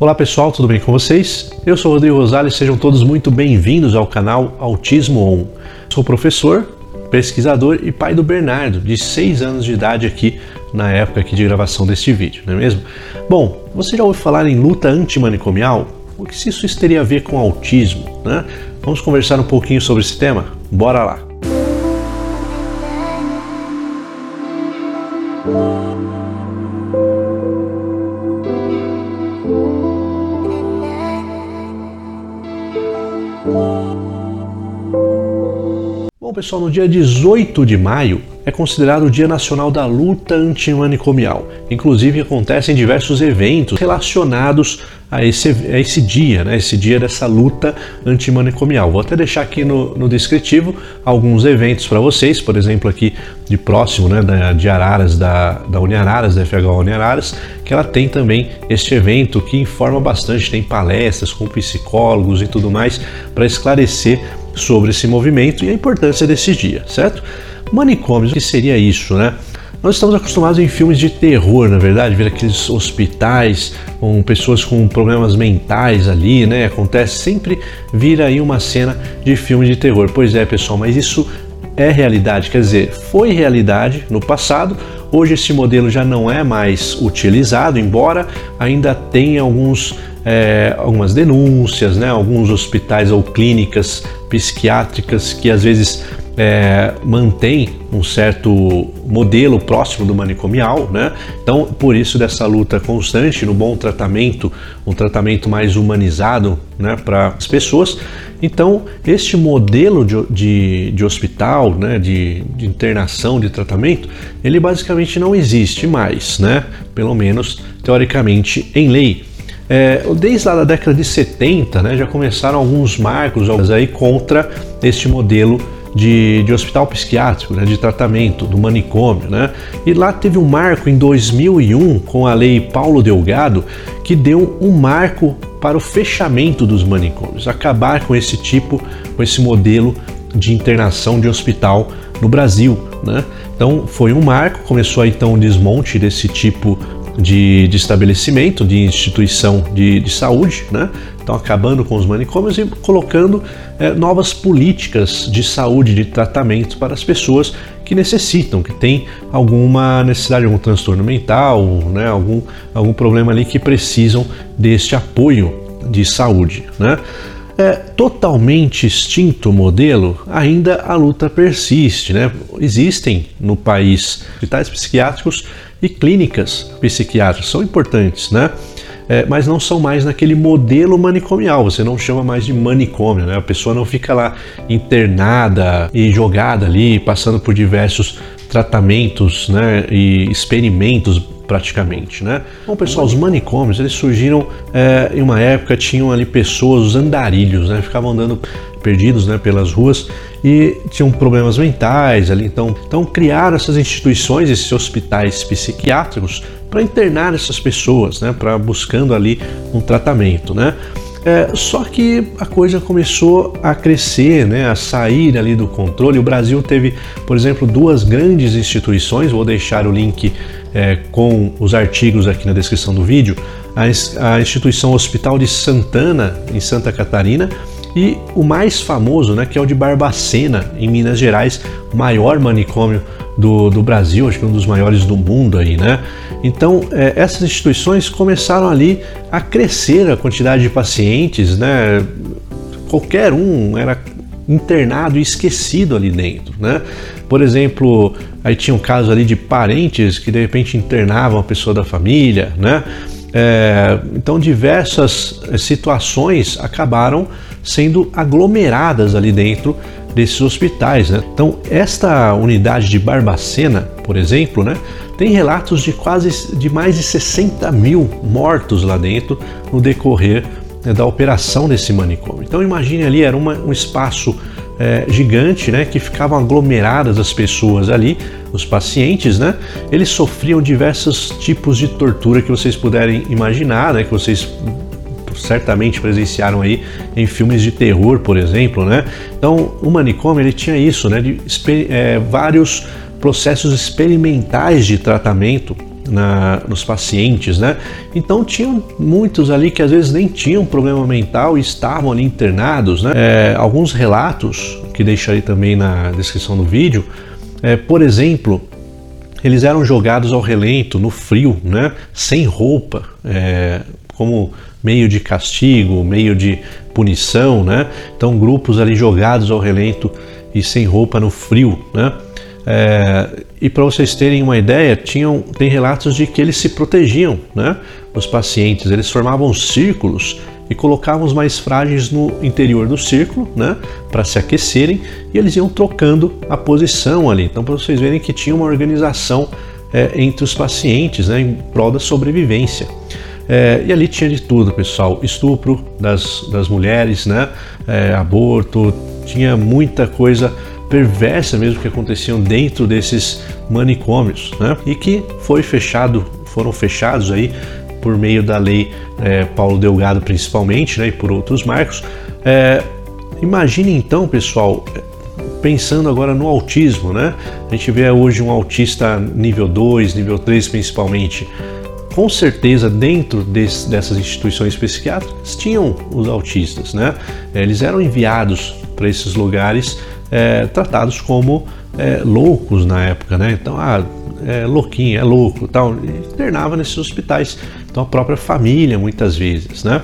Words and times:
Olá 0.00 0.14
pessoal, 0.14 0.52
tudo 0.52 0.68
bem 0.68 0.78
com 0.78 0.92
vocês? 0.92 1.50
Eu 1.66 1.76
sou 1.76 1.92
Rodrigo 1.92 2.14
Rosales 2.14 2.54
sejam 2.54 2.76
todos 2.76 3.02
muito 3.02 3.32
bem-vindos 3.32 3.96
ao 3.96 4.06
canal 4.06 4.56
Autismo 4.60 5.18
On. 5.18 5.44
Sou 5.92 6.04
professor, 6.04 6.68
pesquisador 7.10 7.80
e 7.82 7.90
pai 7.90 8.14
do 8.14 8.22
Bernardo, 8.22 8.78
de 8.78 8.96
6 8.96 9.42
anos 9.42 9.64
de 9.64 9.72
idade 9.72 10.06
aqui 10.06 10.38
na 10.72 10.92
época 10.92 11.18
aqui 11.18 11.34
de 11.34 11.42
gravação 11.42 11.84
deste 11.84 12.12
vídeo, 12.12 12.44
não 12.46 12.54
é 12.54 12.56
mesmo? 12.56 12.80
Bom, 13.28 13.60
você 13.74 13.96
já 13.96 14.04
ouviu 14.04 14.22
falar 14.22 14.46
em 14.46 14.60
luta 14.60 14.88
antimanicomial? 14.88 15.88
O 16.16 16.24
que 16.24 16.48
isso 16.48 16.78
teria 16.78 17.00
a 17.00 17.04
ver 17.04 17.24
com 17.24 17.36
autismo? 17.36 18.22
Né? 18.24 18.44
Vamos 18.80 19.00
conversar 19.00 19.40
um 19.40 19.44
pouquinho 19.44 19.80
sobre 19.80 20.04
esse 20.04 20.16
tema? 20.16 20.44
Bora 20.70 21.02
lá! 21.02 21.27
Pessoal, 36.38 36.62
no 36.62 36.70
dia 36.70 36.88
18 36.88 37.66
de 37.66 37.76
maio 37.76 38.22
é 38.46 38.50
considerado 38.52 39.06
o 39.06 39.10
Dia 39.10 39.26
Nacional 39.26 39.72
da 39.72 39.84
Luta 39.86 40.36
Antimanicomial. 40.36 41.48
Inclusive, 41.68 42.20
acontecem 42.20 42.76
diversos 42.76 43.20
eventos 43.20 43.76
relacionados 43.76 44.82
a 45.10 45.24
esse, 45.24 45.48
a 45.48 45.80
esse 45.80 46.00
dia, 46.00 46.44
né? 46.44 46.56
esse 46.56 46.76
dia 46.76 47.00
dessa 47.00 47.26
luta 47.26 47.74
antimanicomial. 48.06 48.90
Vou 48.90 49.00
até 49.00 49.16
deixar 49.16 49.40
aqui 49.42 49.64
no, 49.64 49.98
no 49.98 50.08
descritivo 50.08 50.76
alguns 51.04 51.44
eventos 51.44 51.88
para 51.88 51.98
vocês, 51.98 52.40
por 52.40 52.56
exemplo, 52.56 52.88
aqui 52.88 53.14
de 53.48 53.58
próximo, 53.58 54.08
né, 54.08 54.22
da, 54.22 54.52
de 54.52 54.68
Araras, 54.68 55.18
da, 55.18 55.54
da 55.68 55.80
Uniararas, 55.80 56.36
da 56.36 56.44
FH 56.44 56.66
Uniararas, 56.78 57.34
que 57.64 57.72
ela 57.72 57.84
tem 57.84 58.08
também 58.08 58.50
este 58.70 58.94
evento 58.94 59.40
que 59.40 59.58
informa 59.58 60.00
bastante, 60.00 60.50
tem 60.50 60.62
palestras 60.62 61.32
com 61.32 61.46
psicólogos 61.48 62.42
e 62.42 62.46
tudo 62.46 62.70
mais 62.70 63.00
para 63.34 63.44
esclarecer 63.44 64.20
sobre 64.58 64.90
esse 64.90 65.06
movimento 65.06 65.64
e 65.64 65.68
a 65.68 65.72
importância 65.72 66.26
desse 66.26 66.54
dia, 66.54 66.84
certo? 66.86 67.22
Manicômios, 67.72 68.32
o 68.32 68.34
que 68.34 68.40
seria 68.40 68.76
isso, 68.76 69.14
né? 69.14 69.34
Nós 69.80 69.94
estamos 69.94 70.14
acostumados 70.16 70.58
em 70.58 70.66
filmes 70.66 70.98
de 70.98 71.08
terror, 71.08 71.68
na 71.68 71.78
verdade, 71.78 72.14
ver 72.16 72.26
aqueles 72.26 72.68
hospitais 72.68 73.74
com 74.00 74.20
pessoas 74.24 74.64
com 74.64 74.88
problemas 74.88 75.36
mentais 75.36 76.08
ali, 76.08 76.46
né? 76.46 76.64
Acontece 76.64 77.18
sempre 77.18 77.60
vira 77.94 78.26
aí 78.26 78.40
uma 78.40 78.58
cena 78.58 78.98
de 79.24 79.36
filme 79.36 79.66
de 79.66 79.76
terror. 79.76 80.10
Pois 80.12 80.34
é, 80.34 80.44
pessoal, 80.44 80.76
mas 80.76 80.96
isso 80.96 81.28
é 81.76 81.90
realidade, 81.92 82.50
quer 82.50 82.60
dizer, 82.60 82.90
foi 82.90 83.30
realidade 83.30 84.04
no 84.10 84.18
passado. 84.18 84.76
Hoje 85.12 85.34
esse 85.34 85.52
modelo 85.52 85.88
já 85.88 86.04
não 86.04 86.28
é 86.28 86.42
mais 86.42 87.00
utilizado, 87.00 87.78
embora 87.78 88.26
ainda 88.58 88.96
tenha 88.96 89.42
alguns 89.42 89.94
é, 90.30 90.74
algumas 90.76 91.14
denúncias, 91.14 91.96
né? 91.96 92.06
alguns 92.10 92.50
hospitais 92.50 93.10
ou 93.10 93.22
clínicas 93.22 94.04
psiquiátricas 94.28 95.32
que 95.32 95.50
às 95.50 95.62
vezes 95.62 96.04
é, 96.36 96.92
mantém 97.02 97.70
um 97.90 98.04
certo 98.04 98.92
modelo 99.06 99.58
próximo 99.58 100.04
do 100.04 100.14
manicomial, 100.14 100.90
né? 100.92 101.12
Então, 101.42 101.64
por 101.64 101.96
isso 101.96 102.18
dessa 102.18 102.46
luta 102.46 102.78
constante 102.78 103.46
no 103.46 103.54
bom 103.54 103.74
tratamento, 103.74 104.52
um 104.86 104.92
tratamento 104.92 105.48
mais 105.48 105.76
humanizado, 105.76 106.58
né, 106.78 106.94
para 107.02 107.28
as 107.28 107.46
pessoas. 107.46 107.98
Então, 108.42 108.84
este 109.04 109.36
modelo 109.36 110.04
de, 110.04 110.22
de, 110.30 110.90
de 110.92 111.04
hospital, 111.04 111.74
né, 111.74 111.98
de, 111.98 112.42
de, 112.54 112.66
internação, 112.66 113.40
de 113.40 113.48
tratamento, 113.48 114.08
ele 114.44 114.60
basicamente 114.60 115.18
não 115.18 115.34
existe 115.34 115.86
mais, 115.86 116.38
né? 116.38 116.64
Pelo 116.94 117.14
menos 117.14 117.62
teoricamente 117.82 118.70
em 118.74 118.88
lei. 118.88 119.27
É, 119.68 120.02
desde 120.16 120.48
lá 120.48 120.56
da 120.56 120.64
década 120.64 120.94
de 120.94 121.04
70, 121.04 121.82
né, 121.82 121.96
já 121.96 122.06
começaram 122.06 122.58
alguns 122.58 122.96
marcos 122.96 123.70
aí 123.70 123.86
contra 123.86 124.48
este 124.82 125.08
modelo 125.08 125.60
de, 125.94 126.42
de 126.44 126.52
hospital 126.52 126.86
psiquiátrico, 126.86 127.54
né, 127.54 127.64
de 127.64 127.76
tratamento, 127.76 128.46
do 128.46 128.56
manicômio. 128.56 129.28
Né? 129.28 129.50
E 129.84 129.92
lá 129.92 130.12
teve 130.12 130.38
um 130.38 130.44
marco 130.44 130.88
em 130.88 130.96
2001 130.96 131.98
com 132.00 132.26
a 132.26 132.34
lei 132.34 132.60
Paulo 132.60 133.02
Delgado 133.02 133.64
que 134.04 134.14
deu 134.16 134.56
um 134.60 134.70
marco 134.70 135.36
para 135.60 135.76
o 135.76 135.80
fechamento 135.80 136.64
dos 136.64 136.84
manicômios, 136.84 137.48
acabar 137.48 138.04
com 138.04 138.14
esse 138.14 138.36
tipo, 138.36 138.80
com 139.16 139.22
esse 139.22 139.40
modelo 139.40 139.94
de 140.34 140.52
internação 140.54 141.20
de 141.20 141.28
hospital 141.28 141.88
no 142.20 142.28
Brasil. 142.28 142.78
Né? 143.02 143.24
Então 143.54 143.86
foi 143.86 144.12
um 144.12 144.22
marco, 144.22 144.60
começou 144.60 145.04
então 145.04 145.34
o 145.34 145.38
desmonte 145.38 145.98
desse 145.98 146.28
tipo 146.28 146.78
de, 147.18 147.66
de 147.66 147.76
estabelecimento, 147.76 148.64
de 148.64 148.78
instituição 148.78 149.64
de, 149.74 149.98
de 150.00 150.10
saúde, 150.10 150.64
né? 150.70 150.88
Estão 151.18 151.34
acabando 151.34 151.84
com 151.84 151.96
os 151.96 152.06
manicômios 152.06 152.56
e 152.56 152.64
colocando 152.64 153.42
é, 153.78 153.92
novas 153.92 154.32
políticas 154.32 155.28
de 155.30 155.42
saúde, 155.42 155.94
de 155.94 156.06
tratamento 156.06 156.78
para 156.78 156.94
as 156.94 157.04
pessoas 157.04 157.52
que 157.84 157.94
necessitam, 157.94 158.62
que 158.62 158.72
têm 158.72 159.06
alguma 159.30 160.02
necessidade, 160.04 160.46
algum 160.46 160.58
transtorno 160.58 161.04
mental, 161.04 161.62
né? 161.92 162.06
algum, 162.06 162.40
algum 162.72 162.92
problema 162.92 163.32
ali 163.32 163.44
que 163.44 163.58
precisam 163.58 164.24
deste 164.56 164.94
apoio 164.94 165.52
de 165.90 166.04
saúde, 166.04 166.64
né? 166.78 166.98
É, 167.58 167.72
totalmente 167.72 168.86
extinto 168.86 169.50
o 169.50 169.52
modelo, 169.52 170.16
ainda 170.28 170.76
a 170.82 170.94
luta 170.94 171.28
persiste. 171.28 172.12
Né? 172.12 172.30
Existem 172.60 173.26
no 173.40 173.56
país 173.56 174.24
hospitais 174.36 174.68
psiquiátricos 174.68 175.44
e 175.80 175.88
clínicas 175.88 176.70
psiquiátricas, 176.80 177.48
são 177.50 177.62
importantes, 177.62 178.30
né? 178.30 178.50
É, 179.08 179.24
mas 179.24 179.46
não 179.46 179.58
são 179.58 179.80
mais 179.80 180.04
naquele 180.04 180.34
modelo 180.34 180.98
manicomial, 180.98 181.64
você 181.64 181.82
não 181.82 181.96
chama 181.96 182.22
mais 182.22 182.44
de 182.44 182.52
manicômio, 182.52 183.24
né? 183.24 183.36
A 183.36 183.40
pessoa 183.40 183.74
não 183.74 183.86
fica 183.86 184.12
lá 184.12 184.36
internada 184.68 185.88
e 185.94 186.12
jogada 186.12 186.66
ali, 186.66 187.00
passando 187.00 187.40
por 187.40 187.54
diversos 187.54 188.18
tratamentos 188.50 189.48
né, 189.48 189.86
e 189.90 190.30
experimentos 190.30 191.18
praticamente, 191.46 192.22
né? 192.22 192.42
Bom, 192.66 192.76
pessoal, 192.76 193.06
os 193.06 193.14
manicômios 193.14 193.80
eles 193.80 193.92
surgiram 193.92 194.46
é, 194.74 195.10
em 195.14 195.22
uma 195.22 195.40
época 195.40 195.74
tinham 195.76 196.12
ali 196.12 196.26
pessoas, 196.26 196.88
os 196.88 196.96
andarilhos, 196.96 197.70
né? 197.70 197.80
Ficavam 197.80 198.10
andando 198.10 198.38
perdidos, 198.82 199.26
né, 199.26 199.38
pelas 199.38 199.72
ruas 199.72 200.08
e 200.42 200.76
tinham 200.90 201.10
problemas 201.10 201.58
mentais 201.58 202.30
ali, 202.30 202.46
então, 202.46 202.74
então 202.86 203.04
criaram 203.04 203.56
essas 203.56 203.76
instituições, 203.76 204.48
esses 204.50 204.70
hospitais 204.70 205.42
psiquiátricos 205.44 206.42
para 206.70 206.82
internar 206.82 207.34
essas 207.34 207.58
pessoas, 207.58 208.20
né, 208.20 208.34
para 208.36 208.56
buscando 208.58 209.14
ali 209.14 209.40
um 209.72 209.80
tratamento, 209.80 210.54
né? 210.54 210.74
É, 211.24 211.50
só 211.54 211.84
que 211.84 212.28
a 212.38 212.46
coisa 212.46 212.80
começou 212.80 213.52
a 213.62 213.74
crescer, 213.74 214.46
né, 214.46 214.70
a 214.70 214.74
sair 214.74 215.36
ali 215.36 215.54
do 215.56 215.66
controle. 215.66 216.18
O 216.18 216.22
Brasil 216.22 216.62
teve, 216.62 216.94
por 217.26 217.36
exemplo, 217.36 217.66
duas 217.66 218.04
grandes 218.04 218.54
instituições. 218.54 219.32
Vou 219.32 219.44
deixar 219.44 219.86
o 219.86 219.92
link 219.92 220.32
é, 220.72 220.96
com 221.10 221.52
os 221.58 221.74
artigos 221.74 222.26
aqui 222.26 222.46
na 222.46 222.52
descrição 222.52 222.94
do 222.94 223.02
vídeo. 223.02 223.36
A, 223.74 224.34
a 224.34 224.40
instituição 224.40 224.92
Hospital 224.92 225.38
de 225.38 225.46
Santana, 225.46 226.38
em 226.54 226.60
Santa 226.60 226.92
Catarina, 226.92 227.50
e 227.98 228.16
o 228.32 228.44
mais 228.44 228.80
famoso, 228.80 229.34
né, 229.34 229.44
que 229.44 229.58
é 229.58 229.60
o 229.60 229.66
de 229.66 229.74
Barbacena, 229.74 230.70
em 230.78 230.88
Minas 230.88 231.18
Gerais, 231.18 231.60
maior 231.92 232.38
manicômio 232.38 233.02
do, 233.36 233.70
do 233.70 233.82
Brasil, 233.82 234.28
acho 234.28 234.38
que 234.38 234.44
um 234.44 234.52
dos 234.52 234.66
maiores 234.66 235.04
do 235.04 235.16
mundo 235.16 235.58
aí, 235.58 235.76
né? 235.76 235.98
Então, 236.44 236.86
é, 236.92 237.14
essas 237.16 237.42
instituições 237.42 238.08
começaram 238.08 238.68
ali 238.68 239.00
a 239.32 239.40
crescer 239.40 240.08
a 240.08 240.16
quantidade 240.16 240.62
de 240.62 240.70
pacientes, 240.70 241.58
né? 241.58 242.04
Qualquer 242.88 243.32
um 243.32 243.76
era 243.76 243.98
internado 244.48 245.18
e 245.18 245.20
esquecido 245.20 245.96
ali 245.96 246.12
dentro, 246.12 246.54
né? 246.60 246.80
Por 247.28 247.42
exemplo, 247.42 248.14
aí 248.44 248.54
tinha 248.54 248.74
um 248.74 248.78
caso 248.78 249.10
ali 249.10 249.24
de 249.24 249.34
parentes 249.34 250.20
que 250.20 250.30
de 250.30 250.40
repente 250.40 250.76
internavam 250.76 251.40
a 251.40 251.42
pessoa 251.42 251.74
da 251.74 251.82
família, 251.82 252.52
né? 252.56 252.84
É, 253.32 253.98
então 254.14 254.38
diversas 254.38 255.40
é, 255.50 255.58
situações 255.58 256.58
acabaram 256.60 257.28
sendo 257.68 258.08
aglomeradas 258.12 259.14
ali 259.14 259.30
dentro 259.30 259.76
desses 260.14 260.40
hospitais. 260.40 261.10
Né? 261.10 261.22
Então, 261.32 261.58
esta 261.70 262.34
unidade 262.34 262.88
de 262.88 262.98
Barbacena, 262.98 263.82
por 264.02 264.16
exemplo, 264.16 264.64
né, 264.64 264.76
tem 265.16 265.30
relatos 265.30 265.82
de 265.82 265.92
quase 265.92 266.56
de 266.56 266.70
mais 266.70 266.96
de 266.96 267.02
60 267.02 267.70
mil 267.72 268.08
mortos 268.22 268.82
lá 268.82 268.96
dentro 268.96 269.38
no 269.72 269.80
decorrer 269.80 270.44
né, 270.84 270.92
da 270.92 271.04
operação 271.04 271.68
desse 271.68 271.92
manicômio. 271.92 272.42
Então, 272.42 272.62
imagine 272.62 273.04
ali, 273.04 273.22
era 273.22 273.36
uma, 273.36 273.54
um 273.54 273.70
espaço 273.70 274.34
é, 274.78 275.04
gigante, 275.08 275.70
né, 275.70 275.84
que 275.84 275.98
ficavam 275.98 276.38
aglomeradas 276.38 277.18
as 277.18 277.32
pessoas 277.32 277.90
ali, 277.90 278.16
os 278.52 278.64
pacientes, 278.64 279.38
né, 279.38 279.54
eles 279.92 280.08
sofriam 280.08 280.62
diversos 280.62 281.30
tipos 281.40 281.76
de 281.76 281.88
tortura 281.88 282.40
que 282.40 282.50
vocês 282.50 282.76
puderem 282.76 283.24
imaginar, 283.28 283.92
né, 283.92 284.04
que 284.04 284.10
vocês 284.10 284.48
certamente 285.38 286.00
presenciaram 286.00 286.60
aí 286.60 286.82
em 287.16 287.26
filmes 287.26 287.62
de 287.62 287.70
terror, 287.72 288.20
por 288.20 288.36
exemplo, 288.36 288.84
né? 288.84 289.04
Então, 289.36 289.76
o 289.82 289.90
manicômio 289.90 290.42
ele 290.42 290.52
tinha 290.52 290.76
isso, 290.76 291.08
né? 291.08 291.20
De 291.20 291.40
é, 291.88 292.18
vários 292.18 292.86
processos 293.20 293.72
experimentais 293.72 294.86
de 294.86 294.98
tratamento 294.98 295.76
na, 296.08 296.62
nos 296.66 296.84
pacientes, 296.84 297.58
né? 297.58 297.76
Então 298.14 298.44
tinham 298.44 298.82
muitos 298.98 299.50
ali 299.50 299.70
que 299.70 299.82
às 299.82 299.90
vezes 299.90 300.12
nem 300.12 300.26
tinham 300.26 300.64
problema 300.64 301.06
mental 301.06 301.56
e 301.56 301.60
estavam 301.60 302.12
ali 302.12 302.22
internados, 302.22 303.02
né? 303.02 303.12
É, 303.14 303.54
alguns 303.56 303.92
relatos 303.92 304.78
que 304.94 305.04
deixarei 305.04 305.42
também 305.42 305.76
na 305.76 306.10
descrição 306.12 306.56
do 306.56 306.64
vídeo, 306.64 307.04
é, 307.62 307.76
por 307.76 308.02
exemplo, 308.02 308.60
eles 309.42 309.64
eram 309.64 309.84
jogados 309.84 310.32
ao 310.32 310.40
relento, 310.40 310.98
no 310.98 311.10
frio, 311.10 311.56
né? 311.62 311.92
Sem 312.12 312.44
roupa, 312.44 313.02
é, 313.24 313.82
como 314.14 314.52
meio 314.82 315.08
de 315.08 315.20
castigo, 315.20 316.02
meio 316.04 316.34
de 316.34 316.58
punição, 316.94 317.64
né? 317.64 317.86
Então 318.16 318.38
grupos 318.38 318.78
ali 318.78 318.94
jogados 318.94 319.50
ao 319.50 319.58
relento 319.58 320.10
e 320.54 320.62
sem 320.62 320.84
roupa 320.84 321.20
no 321.20 321.30
frio, 321.30 321.78
né? 321.94 322.12
É, 322.70 323.44
e 323.62 323.70
para 323.70 323.82
vocês 323.82 324.14
terem 324.14 324.42
uma 324.42 324.58
ideia, 324.58 324.94
tinham, 324.94 325.40
tem 325.40 325.70
relatos 325.70 326.14
de 326.14 326.26
que 326.26 326.38
eles 326.38 326.56
se 326.58 326.70
protegiam, 326.70 327.38
né? 327.54 327.76
Os 328.14 328.26
pacientes, 328.26 328.90
eles 328.90 329.10
formavam 329.10 329.54
círculos 329.54 330.38
e 330.68 330.74
colocavam 330.74 331.24
os 331.24 331.32
mais 331.32 331.58
frágeis 331.58 332.10
no 332.10 332.32
interior 332.42 332.86
do 332.86 332.98
círculo, 332.98 333.48
né? 333.56 333.76
Para 334.10 334.22
se 334.22 334.38
aquecerem 334.38 335.00
e 335.32 335.38
eles 335.38 335.56
iam 335.56 335.68
trocando 335.68 336.34
a 336.48 336.56
posição 336.56 337.30
ali. 337.30 337.44
Então, 337.44 337.64
para 337.64 337.74
vocês 337.74 338.00
verem 338.00 338.20
que 338.20 338.32
tinha 338.32 338.54
uma 338.54 338.66
organização 338.66 339.48
é, 339.92 340.10
entre 340.16 340.44
os 340.44 340.52
pacientes, 340.52 341.28
né? 341.28 341.40
Em 341.40 341.54
prol 341.72 341.90
da 341.90 341.98
sobrevivência. 341.98 342.86
É, 343.48 343.82
e 343.86 343.92
ali 343.92 344.06
tinha 344.06 344.28
de 344.28 344.42
tudo, 344.42 344.72
pessoal: 344.72 345.20
estupro 345.22 345.84
das, 345.98 346.46
das 346.50 346.68
mulheres, 346.68 347.26
né? 347.26 347.48
É, 347.86 348.14
aborto, 348.14 348.92
tinha 349.24 349.56
muita 349.56 350.06
coisa 350.06 350.52
perversa 350.88 351.58
mesmo 351.58 351.80
que 351.80 351.88
aconteciam 351.88 352.40
dentro 352.40 352.86
desses 352.86 353.42
manicômios, 353.70 354.52
né? 354.58 354.76
E 354.86 354.94
que 354.94 355.22
foi 355.40 355.62
fechado, 355.62 356.24
foram 356.46 356.72
fechados 356.72 357.30
aí 357.30 357.52
por 358.00 358.16
meio 358.16 358.42
da 358.42 358.58
lei 358.58 358.92
é, 359.20 359.44
Paulo 359.44 359.78
Delgado 359.78 360.20
principalmente, 360.20 361.00
né? 361.00 361.08
E 361.08 361.12
por 361.12 361.30
outros 361.32 361.64
marcos. 361.64 362.02
É, 362.44 362.82
imagine 363.42 363.92
então, 363.96 364.28
pessoal, 364.28 364.84
pensando 365.60 366.08
agora 366.08 366.34
no 366.34 366.46
autismo, 366.46 367.12
né? 367.12 367.34
A 367.68 367.70
gente 367.74 367.90
vê 367.90 368.10
hoje 368.10 368.42
um 368.42 368.50
autista 368.50 369.18
nível 369.18 369.68
2, 369.68 370.14
nível 370.14 370.38
3 370.38 370.68
principalmente. 370.68 371.48
Com 372.14 372.28
certeza, 372.28 372.90
dentro 372.90 373.42
desse, 373.42 373.88
dessas 373.88 374.18
instituições 374.18 374.76
psiquiátricas, 374.76 375.54
tinham 375.54 375.94
os 376.12 376.28
autistas, 376.28 376.92
né? 376.94 377.14
Eles 377.54 377.82
eram 377.82 378.00
enviados 378.00 378.74
para 378.96 379.08
esses 379.08 379.34
lugares 379.34 379.98
é, 380.30 380.66
tratados 380.66 381.20
como 381.20 381.66
é, 381.96 382.22
loucos 382.24 382.84
na 382.84 383.04
época, 383.04 383.38
né? 383.38 383.52
Então, 383.52 383.76
ah, 383.78 384.04
é 384.46 384.66
louquinho, 384.66 385.18
é 385.18 385.22
louco, 385.22 385.66
tal. 385.68 385.94
E 385.94 386.32
internava 386.32 386.76
nesses 386.76 386.96
hospitais. 386.98 387.58
Então, 387.90 388.02
a 388.02 388.06
própria 388.06 388.36
família, 388.36 388.98
muitas 388.98 389.36
vezes, 389.36 389.84
né? 389.84 390.02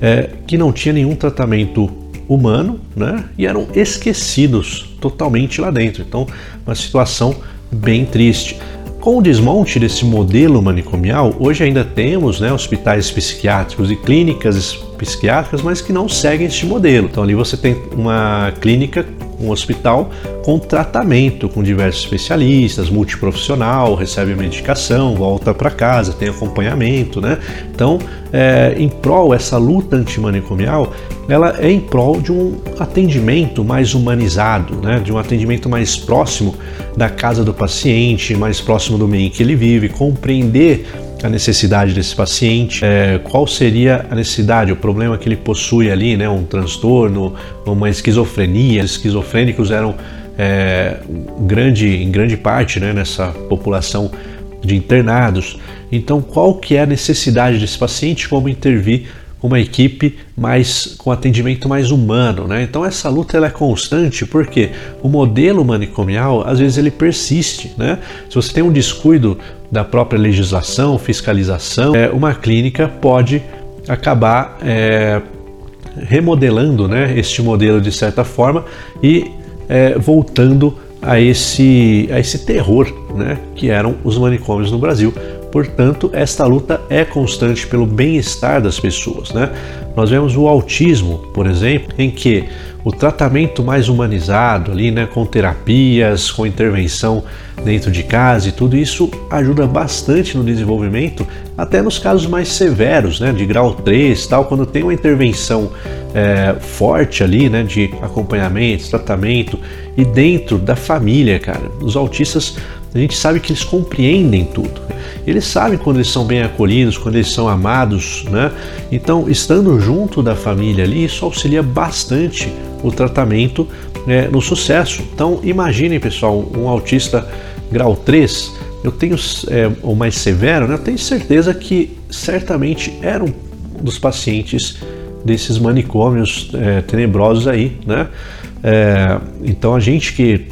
É, 0.00 0.30
que 0.46 0.58
não 0.58 0.72
tinha 0.72 0.92
nenhum 0.92 1.14
tratamento 1.14 1.88
humano, 2.28 2.80
né? 2.94 3.24
E 3.36 3.46
eram 3.46 3.66
esquecidos 3.74 4.94
totalmente 5.00 5.60
lá 5.60 5.70
dentro. 5.70 6.02
Então, 6.02 6.26
uma 6.66 6.74
situação 6.74 7.34
bem 7.70 8.04
triste. 8.04 8.58
Com 9.02 9.18
o 9.18 9.20
desmonte 9.20 9.80
desse 9.80 10.04
modelo 10.04 10.62
manicomial, 10.62 11.34
hoje 11.40 11.64
ainda 11.64 11.84
temos 11.84 12.38
né, 12.38 12.52
hospitais 12.52 13.10
psiquiátricos 13.10 13.90
e 13.90 13.96
clínicas 13.96 14.78
psiquiátricas, 15.02 15.62
mas 15.62 15.80
que 15.80 15.92
não 15.92 16.08
seguem 16.08 16.46
este 16.46 16.66
modelo. 16.66 17.08
Então 17.10 17.22
ali 17.22 17.34
você 17.34 17.56
tem 17.56 17.76
uma 17.96 18.52
clínica 18.60 19.06
um 19.42 19.50
hospital 19.50 20.10
com 20.44 20.58
tratamento 20.58 21.48
com 21.48 21.62
diversos 21.62 22.04
especialistas, 22.04 22.88
multiprofissional, 22.88 23.94
recebe 23.94 24.34
medicação, 24.34 25.14
volta 25.14 25.52
para 25.52 25.70
casa, 25.70 26.12
tem 26.12 26.28
acompanhamento, 26.28 27.20
né? 27.20 27.38
Então, 27.74 27.98
é, 28.32 28.74
em 28.76 28.88
prol 28.88 29.34
essa 29.34 29.58
luta 29.58 29.96
antimanicomial, 29.96 30.92
ela 31.28 31.56
é 31.60 31.70
em 31.70 31.80
prol 31.80 32.20
de 32.20 32.32
um 32.32 32.56
atendimento 32.78 33.64
mais 33.64 33.94
humanizado, 33.94 34.76
né? 34.76 35.00
De 35.00 35.12
um 35.12 35.18
atendimento 35.18 35.68
mais 35.68 35.96
próximo 35.96 36.54
da 36.96 37.08
casa 37.08 37.44
do 37.44 37.52
paciente, 37.52 38.34
mais 38.34 38.60
próximo 38.60 38.98
do 38.98 39.08
meio 39.08 39.26
em 39.26 39.30
que 39.30 39.42
ele 39.42 39.54
vive, 39.54 39.88
compreender 39.88 40.86
a 41.22 41.28
necessidade 41.28 41.92
desse 41.94 42.14
paciente, 42.14 42.84
é, 42.84 43.18
qual 43.22 43.46
seria 43.46 44.06
a 44.10 44.14
necessidade, 44.14 44.72
o 44.72 44.76
problema 44.76 45.16
que 45.16 45.28
ele 45.28 45.36
possui 45.36 45.90
ali, 45.90 46.16
né, 46.16 46.28
um 46.28 46.44
transtorno, 46.44 47.34
uma 47.64 47.88
esquizofrenia. 47.88 48.82
Os 48.84 48.92
esquizofrênicos 48.92 49.70
eram 49.70 49.94
é, 50.36 50.96
grande, 51.40 51.88
em 52.02 52.10
grande 52.10 52.36
parte 52.36 52.80
né, 52.80 52.92
nessa 52.92 53.28
população 53.48 54.10
de 54.62 54.76
internados. 54.76 55.58
Então, 55.90 56.20
qual 56.20 56.54
que 56.54 56.76
é 56.76 56.82
a 56.82 56.86
necessidade 56.86 57.58
desse 57.58 57.78
paciente, 57.78 58.28
como 58.28 58.48
intervir 58.48 59.06
uma 59.42 59.58
equipe 59.58 60.16
mais 60.36 60.94
com 60.96 61.10
atendimento 61.10 61.68
mais 61.68 61.90
humano, 61.90 62.46
né? 62.46 62.62
Então 62.62 62.84
essa 62.84 63.08
luta 63.08 63.36
ela 63.36 63.48
é 63.48 63.50
constante 63.50 64.24
porque 64.24 64.70
o 65.02 65.08
modelo 65.08 65.64
manicomial 65.64 66.46
às 66.46 66.58
vezes 66.58 66.78
ele 66.78 66.90
persiste, 66.90 67.72
né? 67.76 67.98
Se 68.28 68.36
você 68.36 68.52
tem 68.52 68.62
um 68.62 68.72
descuido 68.72 69.36
da 69.70 69.82
própria 69.82 70.18
legislação, 70.18 70.98
fiscalização, 70.98 71.94
é, 71.96 72.08
uma 72.10 72.34
clínica 72.34 72.86
pode 72.86 73.42
acabar 73.88 74.58
é, 74.62 75.20
remodelando, 75.96 76.86
né? 76.86 77.18
Este 77.18 77.42
modelo 77.42 77.80
de 77.80 77.90
certa 77.90 78.24
forma 78.24 78.64
e 79.02 79.30
é, 79.68 79.98
voltando 79.98 80.76
a 81.02 81.20
esse, 81.20 82.08
a 82.12 82.20
esse 82.20 82.46
terror 82.46 82.86
né, 83.16 83.36
que 83.56 83.68
eram 83.68 83.96
os 84.04 84.16
manicômios 84.16 84.70
no 84.70 84.78
Brasil. 84.78 85.12
Portanto, 85.52 86.10
esta 86.14 86.46
luta 86.46 86.80
é 86.88 87.04
constante 87.04 87.66
pelo 87.66 87.86
bem-estar 87.86 88.62
das 88.62 88.80
pessoas. 88.80 89.32
Né? 89.32 89.50
Nós 89.94 90.08
vemos 90.08 90.34
o 90.34 90.48
autismo, 90.48 91.18
por 91.34 91.46
exemplo, 91.46 91.94
em 91.98 92.10
que 92.10 92.48
o 92.84 92.90
tratamento 92.90 93.62
mais 93.62 93.88
humanizado 93.88 94.72
ali, 94.72 94.90
né, 94.90 95.06
com 95.06 95.24
terapias, 95.24 96.30
com 96.30 96.44
intervenção 96.44 97.22
dentro 97.64 97.92
de 97.92 98.02
casa 98.02 98.48
e 98.48 98.52
tudo 98.52 98.76
isso 98.76 99.08
ajuda 99.30 99.66
bastante 99.66 100.36
no 100.36 100.42
desenvolvimento, 100.42 101.26
até 101.56 101.80
nos 101.80 101.98
casos 101.98 102.26
mais 102.26 102.48
severos, 102.48 103.20
né, 103.20 103.30
de 103.32 103.46
grau 103.46 103.74
3, 103.74 104.26
tal, 104.26 104.46
quando 104.46 104.66
tem 104.66 104.82
uma 104.82 104.92
intervenção 104.92 105.70
é, 106.12 106.56
forte 106.58 107.22
ali, 107.22 107.48
né, 107.48 107.62
de 107.62 107.90
acompanhamento, 108.02 108.88
tratamento 108.90 109.58
e 109.96 110.04
dentro 110.04 110.58
da 110.58 110.74
família, 110.74 111.38
cara. 111.38 111.70
Os 111.80 111.94
autistas, 111.94 112.56
a 112.94 112.98
gente 112.98 113.16
sabe 113.16 113.40
que 113.40 113.52
eles 113.52 113.64
compreendem 113.64 114.44
tudo. 114.44 114.80
Eles 115.26 115.44
sabem 115.44 115.78
quando 115.78 115.96
eles 115.96 116.10
são 116.10 116.24
bem 116.24 116.42
acolhidos, 116.42 116.98
quando 116.98 117.14
eles 117.14 117.30
são 117.30 117.48
amados, 117.48 118.24
né? 118.24 118.52
Então, 118.90 119.28
estando 119.28 119.80
junto 119.80 120.22
da 120.22 120.34
família 120.34 120.84
ali, 120.84 121.04
isso 121.04 121.24
auxilia 121.24 121.62
bastante 121.62 122.52
o 122.82 122.90
tratamento 122.90 123.66
é, 124.06 124.28
no 124.28 124.40
sucesso. 124.40 125.02
Então, 125.14 125.40
imaginem, 125.42 125.98
pessoal, 126.00 126.44
um 126.56 126.68
autista 126.68 127.26
grau 127.70 127.96
3, 127.96 128.52
eu 128.84 128.92
tenho, 128.92 129.16
é, 129.48 129.70
ou 129.82 129.94
mais 129.94 130.16
severo, 130.16 130.66
né? 130.66 130.74
eu 130.74 130.78
tenho 130.78 130.98
certeza 130.98 131.54
que 131.54 131.96
certamente 132.10 132.92
era 133.00 133.24
um 133.24 133.32
dos 133.80 133.98
pacientes 133.98 134.76
desses 135.24 135.58
manicômios 135.58 136.50
é, 136.54 136.82
tenebrosos 136.82 137.46
aí, 137.46 137.78
né? 137.86 138.08
É, 138.64 139.18
então 139.42 139.74
a 139.74 139.80
gente 139.80 140.12
que, 140.12 140.46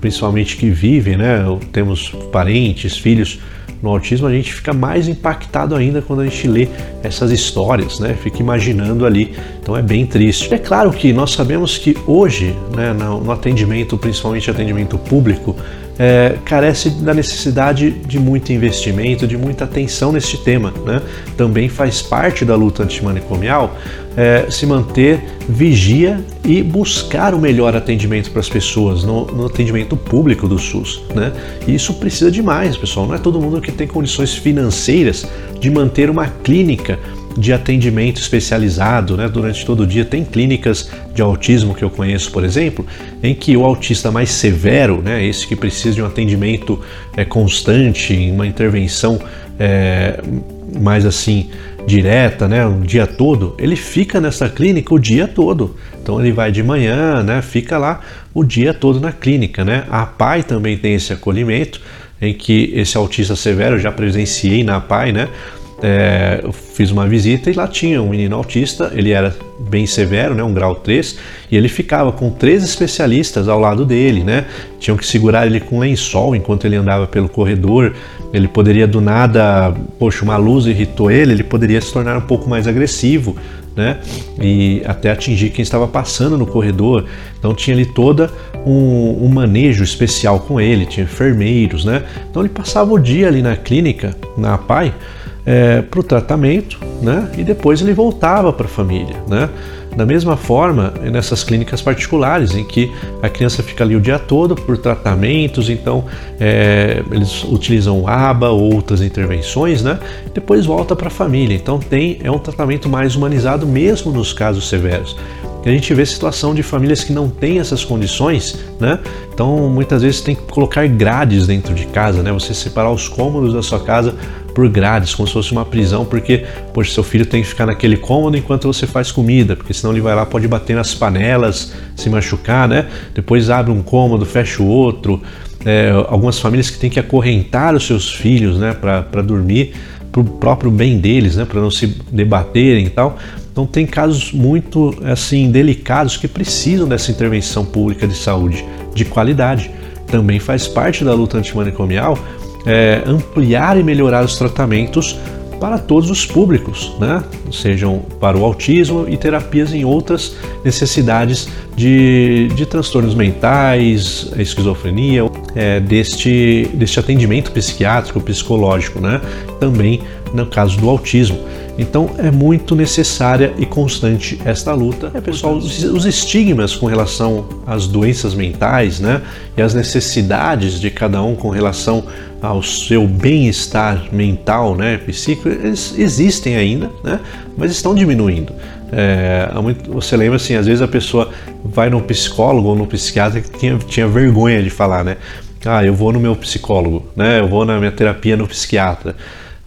principalmente 0.00 0.56
que 0.56 0.70
vive, 0.70 1.16
né? 1.16 1.44
Temos 1.72 2.10
parentes, 2.30 2.96
filhos 2.96 3.38
no 3.82 3.90
autismo, 3.90 4.26
a 4.26 4.32
gente 4.32 4.52
fica 4.52 4.72
mais 4.72 5.06
impactado 5.06 5.74
ainda 5.74 6.00
quando 6.00 6.20
a 6.20 6.24
gente 6.24 6.48
lê 6.48 6.68
essas 7.02 7.30
histórias, 7.30 8.00
né? 8.00 8.16
Fica 8.22 8.40
imaginando 8.40 9.04
ali. 9.04 9.34
Então 9.60 9.76
é 9.76 9.82
bem 9.82 10.06
triste. 10.06 10.52
É 10.52 10.58
claro 10.58 10.90
que 10.90 11.12
nós 11.12 11.32
sabemos 11.32 11.76
que 11.76 11.96
hoje, 12.06 12.54
né, 12.74 12.92
no 12.92 13.30
atendimento, 13.30 13.98
principalmente 13.98 14.50
atendimento 14.50 14.96
público, 14.96 15.54
é, 15.98 16.36
carece 16.44 16.90
da 16.90 17.14
necessidade 17.14 17.90
de 17.90 18.18
muito 18.18 18.52
investimento, 18.52 19.26
de 19.26 19.36
muita 19.36 19.64
atenção 19.64 20.12
nesse 20.12 20.38
tema. 20.38 20.72
Né? 20.84 21.00
Também 21.36 21.68
faz 21.68 22.02
parte 22.02 22.44
da 22.44 22.54
luta 22.54 22.82
antimanicomial 22.82 23.76
é, 24.16 24.46
se 24.50 24.64
manter 24.66 25.20
vigia 25.48 26.24
e 26.44 26.62
buscar 26.62 27.34
o 27.34 27.38
melhor 27.38 27.76
atendimento 27.76 28.30
para 28.30 28.40
as 28.40 28.48
pessoas 28.48 29.04
no, 29.04 29.26
no, 29.26 29.46
atendimento 29.46 29.96
público 29.96 30.48
do 30.48 30.58
SUS. 30.58 31.02
Né? 31.14 31.32
E 31.66 31.74
isso 31.74 31.94
precisa 31.94 32.30
demais, 32.30 32.76
pessoal. 32.76 33.06
Não 33.06 33.14
é 33.14 33.18
todo 33.18 33.40
mundo 33.40 33.60
que 33.60 33.70
tem 33.70 33.86
condições 33.86 34.34
financeiras 34.34 35.26
de 35.60 35.70
manter 35.70 36.08
uma 36.08 36.28
clínica 36.28 36.98
de 37.36 37.52
atendimento 37.52 38.20
especializado 38.20 39.16
né, 39.16 39.28
durante 39.28 39.64
todo 39.64 39.82
o 39.82 39.86
dia. 39.86 40.04
Tem 40.04 40.24
clínicas 40.24 40.90
de 41.14 41.22
autismo 41.22 41.74
que 41.74 41.84
eu 41.84 41.90
conheço, 41.90 42.30
por 42.32 42.44
exemplo, 42.44 42.86
em 43.22 43.34
que 43.34 43.56
o 43.56 43.64
autista 43.64 44.10
mais 44.10 44.30
severo, 44.30 45.02
né, 45.02 45.24
esse 45.24 45.46
que 45.46 45.54
precisa 45.54 45.94
de 45.94 46.02
um 46.02 46.06
atendimento 46.06 46.80
é, 47.16 47.24
constante, 47.24 48.14
uma 48.30 48.46
intervenção 48.46 49.20
é, 49.58 50.20
mais 50.80 51.04
assim 51.04 51.50
direta, 51.86 52.48
né, 52.48 52.66
o 52.66 52.80
dia 52.80 53.06
todo, 53.06 53.54
ele 53.58 53.76
fica 53.76 54.20
nessa 54.20 54.48
clínica 54.48 54.92
o 54.92 54.98
dia 54.98 55.28
todo. 55.28 55.76
Então 56.02 56.20
ele 56.20 56.32
vai 56.32 56.50
de 56.50 56.62
manhã, 56.62 57.22
né, 57.22 57.40
fica 57.42 57.78
lá 57.78 58.00
o 58.34 58.42
dia 58.42 58.74
todo 58.74 59.00
na 59.00 59.12
clínica, 59.12 59.64
né. 59.64 59.84
A 59.88 60.04
PAI 60.04 60.42
também 60.42 60.76
tem 60.76 60.94
esse 60.94 61.12
acolhimento 61.12 61.80
em 62.20 62.32
que 62.32 62.72
esse 62.74 62.96
autista 62.96 63.36
severo, 63.36 63.78
já 63.78 63.92
presenciei 63.92 64.64
na 64.64 64.80
PAI, 64.80 65.12
né? 65.12 65.28
É, 65.82 66.40
eu 66.42 66.52
fiz 66.52 66.90
uma 66.90 67.06
visita 67.06 67.50
e 67.50 67.52
lá 67.52 67.68
tinha 67.68 68.00
um 68.00 68.08
menino 68.08 68.34
autista, 68.34 68.90
ele 68.94 69.10
era 69.10 69.36
bem 69.58 69.86
severo, 69.86 70.34
né, 70.34 70.42
um 70.42 70.52
grau 70.52 70.74
3, 70.74 71.18
e 71.50 71.56
ele 71.56 71.68
ficava 71.68 72.10
com 72.12 72.30
três 72.30 72.64
especialistas 72.64 73.46
ao 73.48 73.60
lado 73.60 73.84
dele, 73.84 74.24
né? 74.24 74.46
Tinham 74.80 74.96
que 74.96 75.06
segurar 75.06 75.46
ele 75.46 75.60
com 75.60 75.78
lençol 75.78 76.34
enquanto 76.34 76.64
ele 76.64 76.76
andava 76.76 77.06
pelo 77.06 77.28
corredor. 77.28 77.94
Ele 78.32 78.48
poderia 78.48 78.86
do 78.86 79.00
nada, 79.00 79.74
poxa, 79.98 80.24
uma 80.24 80.36
luz 80.36 80.66
irritou 80.66 81.10
ele, 81.10 81.32
ele 81.32 81.44
poderia 81.44 81.80
se 81.80 81.92
tornar 81.92 82.16
um 82.16 82.22
pouco 82.22 82.48
mais 82.48 82.66
agressivo, 82.66 83.36
né? 83.76 83.98
E 84.40 84.82
até 84.86 85.10
atingir 85.10 85.50
quem 85.50 85.62
estava 85.62 85.86
passando 85.86 86.38
no 86.38 86.46
corredor. 86.46 87.04
Então 87.38 87.54
tinha 87.54 87.76
ali 87.76 87.84
toda 87.86 88.30
um, 88.64 89.24
um, 89.24 89.28
manejo 89.28 89.84
especial 89.84 90.40
com 90.40 90.60
ele, 90.60 90.86
tinha 90.86 91.04
enfermeiros, 91.04 91.84
né? 91.84 92.02
Então 92.30 92.42
ele 92.42 92.48
passava 92.48 92.92
o 92.92 92.98
dia 92.98 93.28
ali 93.28 93.42
na 93.42 93.56
clínica, 93.56 94.16
na 94.36 94.56
PAI, 94.56 94.94
é, 95.46 95.80
para 95.80 96.00
o 96.00 96.02
tratamento, 96.02 96.78
né? 97.00 97.30
E 97.38 97.44
depois 97.44 97.80
ele 97.80 97.94
voltava 97.94 98.52
para 98.52 98.66
a 98.66 98.68
família, 98.68 99.16
né? 99.28 99.48
Da 99.96 100.04
mesma 100.04 100.36
forma, 100.36 100.92
nessas 101.10 101.42
clínicas 101.42 101.80
particulares, 101.80 102.54
em 102.54 102.64
que 102.64 102.92
a 103.22 103.30
criança 103.30 103.62
fica 103.62 103.82
ali 103.82 103.96
o 103.96 104.00
dia 104.00 104.18
todo 104.18 104.54
por 104.54 104.76
tratamentos, 104.76 105.70
então 105.70 106.04
é, 106.38 107.02
eles 107.10 107.42
utilizam 107.44 108.06
ABA 108.06 108.50
ou 108.50 108.74
outras 108.74 109.00
intervenções, 109.00 109.82
né? 109.82 109.98
Depois 110.34 110.66
volta 110.66 110.94
para 110.94 111.06
a 111.06 111.10
família. 111.10 111.54
Então 111.54 111.78
tem 111.78 112.18
é 112.22 112.30
um 112.30 112.38
tratamento 112.38 112.90
mais 112.90 113.16
humanizado 113.16 113.66
mesmo 113.66 114.12
nos 114.12 114.34
casos 114.34 114.68
severos. 114.68 115.16
a 115.64 115.70
gente 115.70 115.94
vê 115.94 116.04
situação 116.04 116.54
de 116.54 116.62
famílias 116.62 117.02
que 117.02 117.12
não 117.12 117.30
têm 117.30 117.58
essas 117.58 117.82
condições, 117.82 118.58
né? 118.78 118.98
Então 119.32 119.70
muitas 119.70 120.02
vezes 120.02 120.20
tem 120.20 120.34
que 120.34 120.42
colocar 120.42 120.86
grades 120.86 121.46
dentro 121.46 121.72
de 121.74 121.86
casa, 121.86 122.22
né? 122.22 122.30
Você 122.32 122.52
separar 122.52 122.90
os 122.90 123.08
cômodos 123.08 123.54
da 123.54 123.62
sua 123.62 123.80
casa 123.80 124.14
por 124.56 124.66
grades, 124.70 125.14
como 125.14 125.28
se 125.28 125.34
fosse 125.34 125.52
uma 125.52 125.66
prisão, 125.66 126.06
porque 126.06 126.46
poxa, 126.72 126.90
seu 126.90 127.04
filho 127.04 127.26
tem 127.26 127.42
que 127.42 127.48
ficar 127.48 127.66
naquele 127.66 127.98
cômodo 127.98 128.38
enquanto 128.38 128.66
você 128.66 128.86
faz 128.86 129.12
comida, 129.12 129.54
porque 129.54 129.74
senão 129.74 129.92
ele 129.92 130.00
vai 130.00 130.14
lá, 130.14 130.24
pode 130.24 130.48
bater 130.48 130.74
nas 130.74 130.94
panelas, 130.94 131.74
se 131.94 132.08
machucar, 132.08 132.66
né? 132.66 132.86
Depois 133.14 133.50
abre 133.50 133.70
um 133.70 133.82
cômodo, 133.82 134.24
fecha 134.24 134.62
o 134.62 134.66
outro. 134.66 135.22
É, 135.62 135.90
algumas 136.08 136.38
famílias 136.38 136.70
que 136.70 136.78
têm 136.78 136.88
que 136.88 136.98
acorrentar 136.98 137.74
os 137.74 137.86
seus 137.86 138.10
filhos, 138.10 138.58
né, 138.58 138.72
para 138.72 139.20
dormir, 139.20 139.74
para 140.10 140.22
o 140.22 140.24
próprio 140.24 140.70
bem 140.70 140.98
deles, 140.98 141.36
né, 141.36 141.44
para 141.44 141.60
não 141.60 141.70
se 141.70 141.88
debaterem 142.10 142.86
e 142.86 142.90
tal. 142.90 143.18
Então 143.52 143.66
tem 143.66 143.84
casos 143.84 144.32
muito 144.32 144.96
assim 145.04 145.50
delicados 145.50 146.16
que 146.16 146.26
precisam 146.26 146.88
dessa 146.88 147.10
intervenção 147.10 147.62
pública 147.62 148.08
de 148.08 148.14
saúde 148.14 148.64
de 148.94 149.04
qualidade. 149.04 149.70
Também 150.06 150.40
faz 150.40 150.66
parte 150.66 151.04
da 151.04 151.12
luta 151.12 151.36
antimanicomial 151.36 152.16
é, 152.66 153.02
ampliar 153.06 153.78
e 153.78 153.82
melhorar 153.82 154.24
os 154.24 154.36
tratamentos 154.36 155.18
para 155.60 155.78
todos 155.78 156.10
os 156.10 156.26
públicos, 156.26 156.92
né? 157.00 157.22
sejam 157.50 158.00
para 158.20 158.36
o 158.36 158.44
autismo 158.44 159.06
e 159.08 159.16
terapias 159.16 159.72
em 159.72 159.84
outras 159.84 160.36
necessidades 160.64 161.48
de, 161.74 162.48
de 162.54 162.66
transtornos 162.66 163.14
mentais, 163.14 164.30
esquizofrenia, 164.36 165.22
é, 165.54 165.80
deste, 165.80 166.68
deste 166.74 167.00
atendimento 167.00 167.50
psiquiátrico, 167.52 168.20
psicológico, 168.20 169.00
né? 169.00 169.20
também 169.58 170.02
no 170.32 170.46
caso 170.46 170.78
do 170.78 170.88
autismo. 170.88 171.38
Então 171.78 172.10
é 172.18 172.30
muito 172.30 172.74
necessária 172.74 173.52
e 173.58 173.66
constante 173.66 174.40
esta 174.44 174.72
luta. 174.72 175.10
É, 175.12 175.20
pessoal, 175.20 175.56
os, 175.56 175.84
os 175.84 176.06
estigmas 176.06 176.74
com 176.74 176.86
relação 176.86 177.46
às 177.66 177.86
doenças 177.86 178.34
mentais, 178.34 178.98
né, 178.98 179.20
e 179.56 179.62
as 179.62 179.74
necessidades 179.74 180.80
de 180.80 180.90
cada 180.90 181.22
um 181.22 181.34
com 181.34 181.50
relação 181.50 182.04
ao 182.40 182.62
seu 182.62 183.06
bem-estar 183.06 184.06
mental, 184.10 184.74
né, 184.74 184.96
psíquico, 184.98 185.48
eles 185.48 185.94
existem 185.98 186.56
ainda, 186.56 186.90
né, 187.04 187.20
mas 187.56 187.70
estão 187.70 187.94
diminuindo. 187.94 188.52
É, 188.92 189.50
você 189.88 190.16
lembra 190.16 190.36
assim, 190.36 190.54
às 190.54 190.66
vezes 190.66 190.80
a 190.80 190.88
pessoa 190.88 191.30
vai 191.64 191.90
no 191.90 192.00
psicólogo 192.00 192.68
ou 192.68 192.76
no 192.76 192.86
psiquiatra 192.86 193.40
que 193.40 193.58
tinha, 193.58 193.76
tinha 193.78 194.06
vergonha 194.06 194.62
de 194.62 194.70
falar, 194.70 195.04
né? 195.04 195.16
Ah, 195.64 195.84
eu 195.84 195.92
vou 195.92 196.12
no 196.12 196.20
meu 196.20 196.36
psicólogo, 196.36 197.04
né? 197.16 197.40
Eu 197.40 197.48
vou 197.48 197.64
na 197.64 197.78
minha 197.78 197.90
terapia 197.90 198.36
no 198.36 198.46
psiquiatra. 198.46 199.16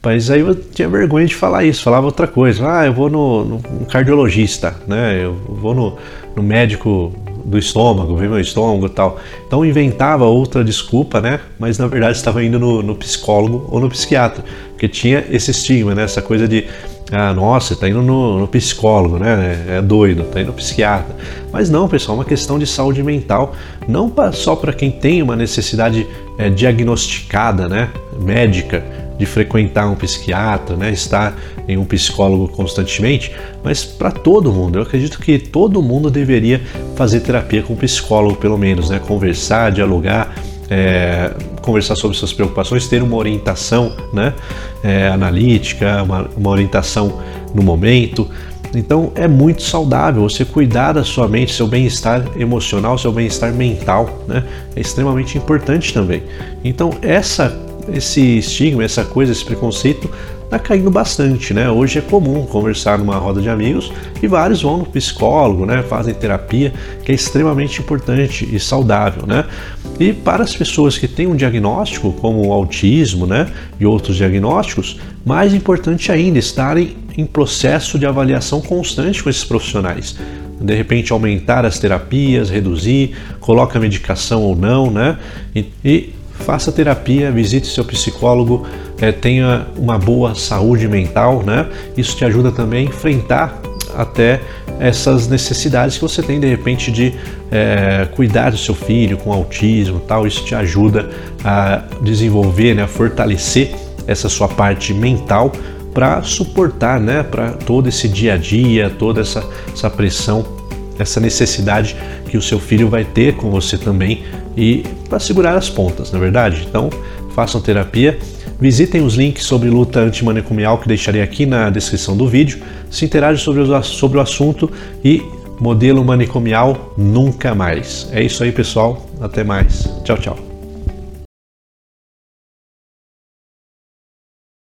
Mas 0.01 0.31
aí 0.31 0.39
eu 0.39 0.55
tinha 0.55 0.87
vergonha 0.87 1.25
de 1.25 1.35
falar 1.35 1.65
isso, 1.65 1.83
falava 1.83 2.05
outra 2.05 2.27
coisa. 2.27 2.79
Ah, 2.79 2.85
eu 2.85 2.93
vou 2.93 3.09
no, 3.09 3.43
no 3.45 3.85
cardiologista, 3.85 4.75
né? 4.87 5.23
Eu 5.23 5.33
vou 5.33 5.75
no, 5.75 5.97
no 6.35 6.41
médico 6.41 7.13
do 7.43 7.57
estômago, 7.57 8.15
ver 8.15 8.29
meu 8.29 8.39
estômago 8.39 8.85
e 8.85 8.89
tal. 8.89 9.19
Então 9.45 9.65
inventava 9.65 10.25
outra 10.25 10.63
desculpa, 10.63 11.19
né? 11.19 11.39
Mas 11.57 11.77
na 11.77 11.87
verdade 11.87 12.15
estava 12.15 12.43
indo 12.43 12.59
no, 12.59 12.81
no, 12.81 12.95
psicólogo 12.95 13.67
ou 13.69 13.79
no 13.79 13.89
psiquiatra, 13.89 14.43
porque 14.69 14.87
tinha 14.87 15.25
esse 15.29 15.51
estigma, 15.51 15.95
né? 15.95 16.03
Essa 16.03 16.21
coisa 16.21 16.47
de, 16.47 16.65
ah, 17.11 17.33
nossa, 17.33 17.75
tá 17.75 17.89
indo 17.89 18.01
no, 18.01 18.39
no 18.39 18.47
psicólogo, 18.47 19.17
né? 19.17 19.65
É 19.67 19.81
doido, 19.81 20.23
tá 20.25 20.41
indo 20.41 20.47
no 20.47 20.53
psiquiatra. 20.53 21.15
Mas 21.51 21.69
não, 21.69 21.87
pessoal, 21.87 22.17
é 22.17 22.19
uma 22.19 22.25
questão 22.25 22.59
de 22.59 22.67
saúde 22.67 23.01
mental, 23.01 23.55
não 23.87 24.11
só 24.31 24.55
para 24.55 24.71
quem 24.71 24.91
tem 24.91 25.21
uma 25.21 25.35
necessidade 25.35 26.07
é, 26.37 26.49
diagnosticada, 26.49 27.67
né? 27.67 27.89
Médica 28.19 28.83
de 29.19 29.25
frequentar 29.25 29.85
um 29.91 29.95
psiquiatra, 29.95 30.77
né, 30.77 30.91
estar 30.91 31.37
em 31.67 31.77
um 31.77 31.83
psicólogo 31.83 32.47
constantemente, 32.47 33.35
mas 33.61 33.83
para 33.83 34.11
todo 34.11 34.49
mundo. 34.49 34.79
Eu 34.79 34.83
acredito 34.83 35.19
que 35.19 35.37
todo 35.37 35.81
mundo 35.81 36.09
deveria 36.09 36.61
fazer 36.95 37.19
terapia 37.19 37.61
com 37.61 37.73
um 37.73 37.75
psicólogo, 37.75 38.37
pelo 38.37 38.57
menos, 38.57 38.89
né, 38.89 38.97
conversar, 38.97 39.73
dialogar, 39.73 40.33
é, 40.69 41.33
conversar 41.61 41.95
sobre 41.95 42.15
suas 42.17 42.33
preocupações, 42.33 42.87
ter 42.87 43.01
uma 43.01 43.17
orientação 43.17 43.95
né, 44.13 44.33
é, 44.83 45.07
analítica, 45.07 46.03
uma, 46.03 46.29
uma 46.35 46.49
orientação 46.49 47.21
no 47.53 47.63
momento. 47.63 48.29
Então 48.75 49.11
é 49.15 49.27
muito 49.27 49.63
saudável 49.63 50.21
você 50.21 50.45
cuidar 50.45 50.93
da 50.93 51.03
sua 51.03 51.27
mente, 51.27 51.53
seu 51.53 51.67
bem-estar 51.67 52.23
emocional, 52.37 52.97
seu 52.97 53.11
bem-estar 53.11 53.51
mental, 53.51 54.23
né? 54.27 54.43
É 54.75 54.79
extremamente 54.79 55.37
importante 55.39 55.91
também. 55.91 56.21
Então 56.63 56.91
essa 57.01 57.57
esse 57.91 58.37
estigma, 58.37 58.83
essa 58.83 59.03
coisa, 59.03 59.31
esse 59.31 59.43
preconceito 59.43 60.09
está 60.49 60.57
caindo 60.57 60.89
bastante, 60.89 61.53
né? 61.53 61.69
Hoje 61.69 61.99
é 61.99 62.01
comum 62.01 62.43
conversar 62.43 62.97
numa 62.97 63.15
roda 63.17 63.39
de 63.39 63.47
amigos 63.47 63.93
e 64.19 64.25
vários 64.25 64.63
vão 64.63 64.79
no 64.79 64.85
psicólogo, 64.85 65.63
né? 65.63 65.83
Fazem 65.83 66.11
terapia, 66.11 66.73
que 67.05 67.11
é 67.11 67.15
extremamente 67.15 67.79
importante 67.79 68.49
e 68.51 68.59
saudável, 68.59 69.27
né? 69.27 69.45
E 69.99 70.11
para 70.11 70.43
as 70.43 70.55
pessoas 70.55 70.97
que 70.97 71.07
têm 71.07 71.27
um 71.27 71.35
diagnóstico, 71.35 72.11
como 72.13 72.47
o 72.47 72.51
autismo, 72.51 73.27
né? 73.27 73.47
E 73.79 73.85
outros 73.85 74.17
diagnósticos, 74.17 74.97
mais 75.23 75.53
importante 75.53 76.11
ainda, 76.11 76.39
estarem 76.39 76.97
em 77.15 77.27
processo 77.27 77.99
de 77.99 78.07
avaliação 78.07 78.59
constante 78.59 79.21
com 79.23 79.29
esses 79.29 79.43
profissionais 79.43 80.15
de 80.61 80.75
repente 80.75 81.13
aumentar 81.13 81.65
as 81.65 81.79
terapias, 81.79 82.49
reduzir, 82.49 83.15
coloca 83.39 83.79
medicação 83.79 84.43
ou 84.43 84.57
não, 84.57 84.91
né? 84.91 85.17
E, 85.55 85.65
e 85.85 86.13
faça 86.39 86.71
terapia, 86.71 87.31
visite 87.31 87.67
seu 87.67 87.83
psicólogo, 87.83 88.65
é, 88.99 89.11
tenha 89.11 89.67
uma 89.77 89.97
boa 89.97 90.35
saúde 90.35 90.87
mental, 90.87 91.43
né? 91.43 91.67
Isso 91.95 92.15
te 92.15 92.25
ajuda 92.25 92.51
também 92.51 92.87
a 92.87 92.89
enfrentar 92.89 93.61
até 93.95 94.41
essas 94.79 95.27
necessidades 95.27 95.95
que 95.95 96.01
você 96.01 96.21
tem 96.23 96.39
de 96.39 96.47
repente 96.47 96.91
de 96.91 97.13
é, 97.51 98.07
cuidar 98.15 98.51
do 98.51 98.57
seu 98.57 98.73
filho 98.75 99.17
com 99.17 99.33
autismo, 99.33 99.99
tal. 99.99 100.25
Isso 100.25 100.43
te 100.45 100.55
ajuda 100.55 101.09
a 101.43 101.83
desenvolver, 102.01 102.75
né, 102.75 102.83
a 102.83 102.87
fortalecer 102.87 103.73
essa 104.07 104.29
sua 104.29 104.47
parte 104.47 104.93
mental 104.93 105.51
para 105.93 106.21
suportar, 106.23 106.99
né, 106.99 107.23
para 107.23 107.51
todo 107.51 107.89
esse 107.89 108.07
dia 108.07 108.35
a 108.35 108.37
dia, 108.37 108.89
toda 108.89 109.21
essa, 109.21 109.43
essa 109.73 109.89
pressão, 109.89 110.45
essa 110.99 111.19
necessidade 111.19 111.95
que 112.29 112.37
o 112.37 112.41
seu 112.41 112.59
filho 112.59 112.89
vai 112.89 113.03
ter 113.03 113.35
com 113.35 113.49
você 113.49 113.77
também 113.77 114.23
e 114.55 114.83
para 115.07 115.19
segurar 115.19 115.55
as 115.55 115.69
pontas, 115.69 116.11
na 116.11 116.17
é 116.17 116.21
verdade? 116.21 116.65
Então, 116.69 116.89
façam 117.33 117.61
terapia. 117.61 118.19
Visitem 118.59 119.01
os 119.01 119.15
links 119.15 119.45
sobre 119.45 119.69
luta 119.69 120.01
antimanicomial 120.01 120.77
que 120.77 120.87
deixarei 120.87 121.21
aqui 121.21 121.45
na 121.45 121.69
descrição 121.69 122.17
do 122.17 122.27
vídeo. 122.27 122.59
Se 122.91 123.05
interage 123.05 123.41
sobre 123.41 123.63
sobre 123.83 124.17
o 124.17 124.21
assunto 124.21 124.69
e 125.03 125.23
modelo 125.59 126.03
manicomial 126.03 126.93
nunca 126.97 127.55
mais. 127.55 128.09
É 128.11 128.21
isso 128.21 128.43
aí, 128.43 128.51
pessoal. 128.51 129.05
Até 129.21 129.43
mais. 129.43 129.89
Tchau, 130.03 130.17
tchau. 130.17 130.48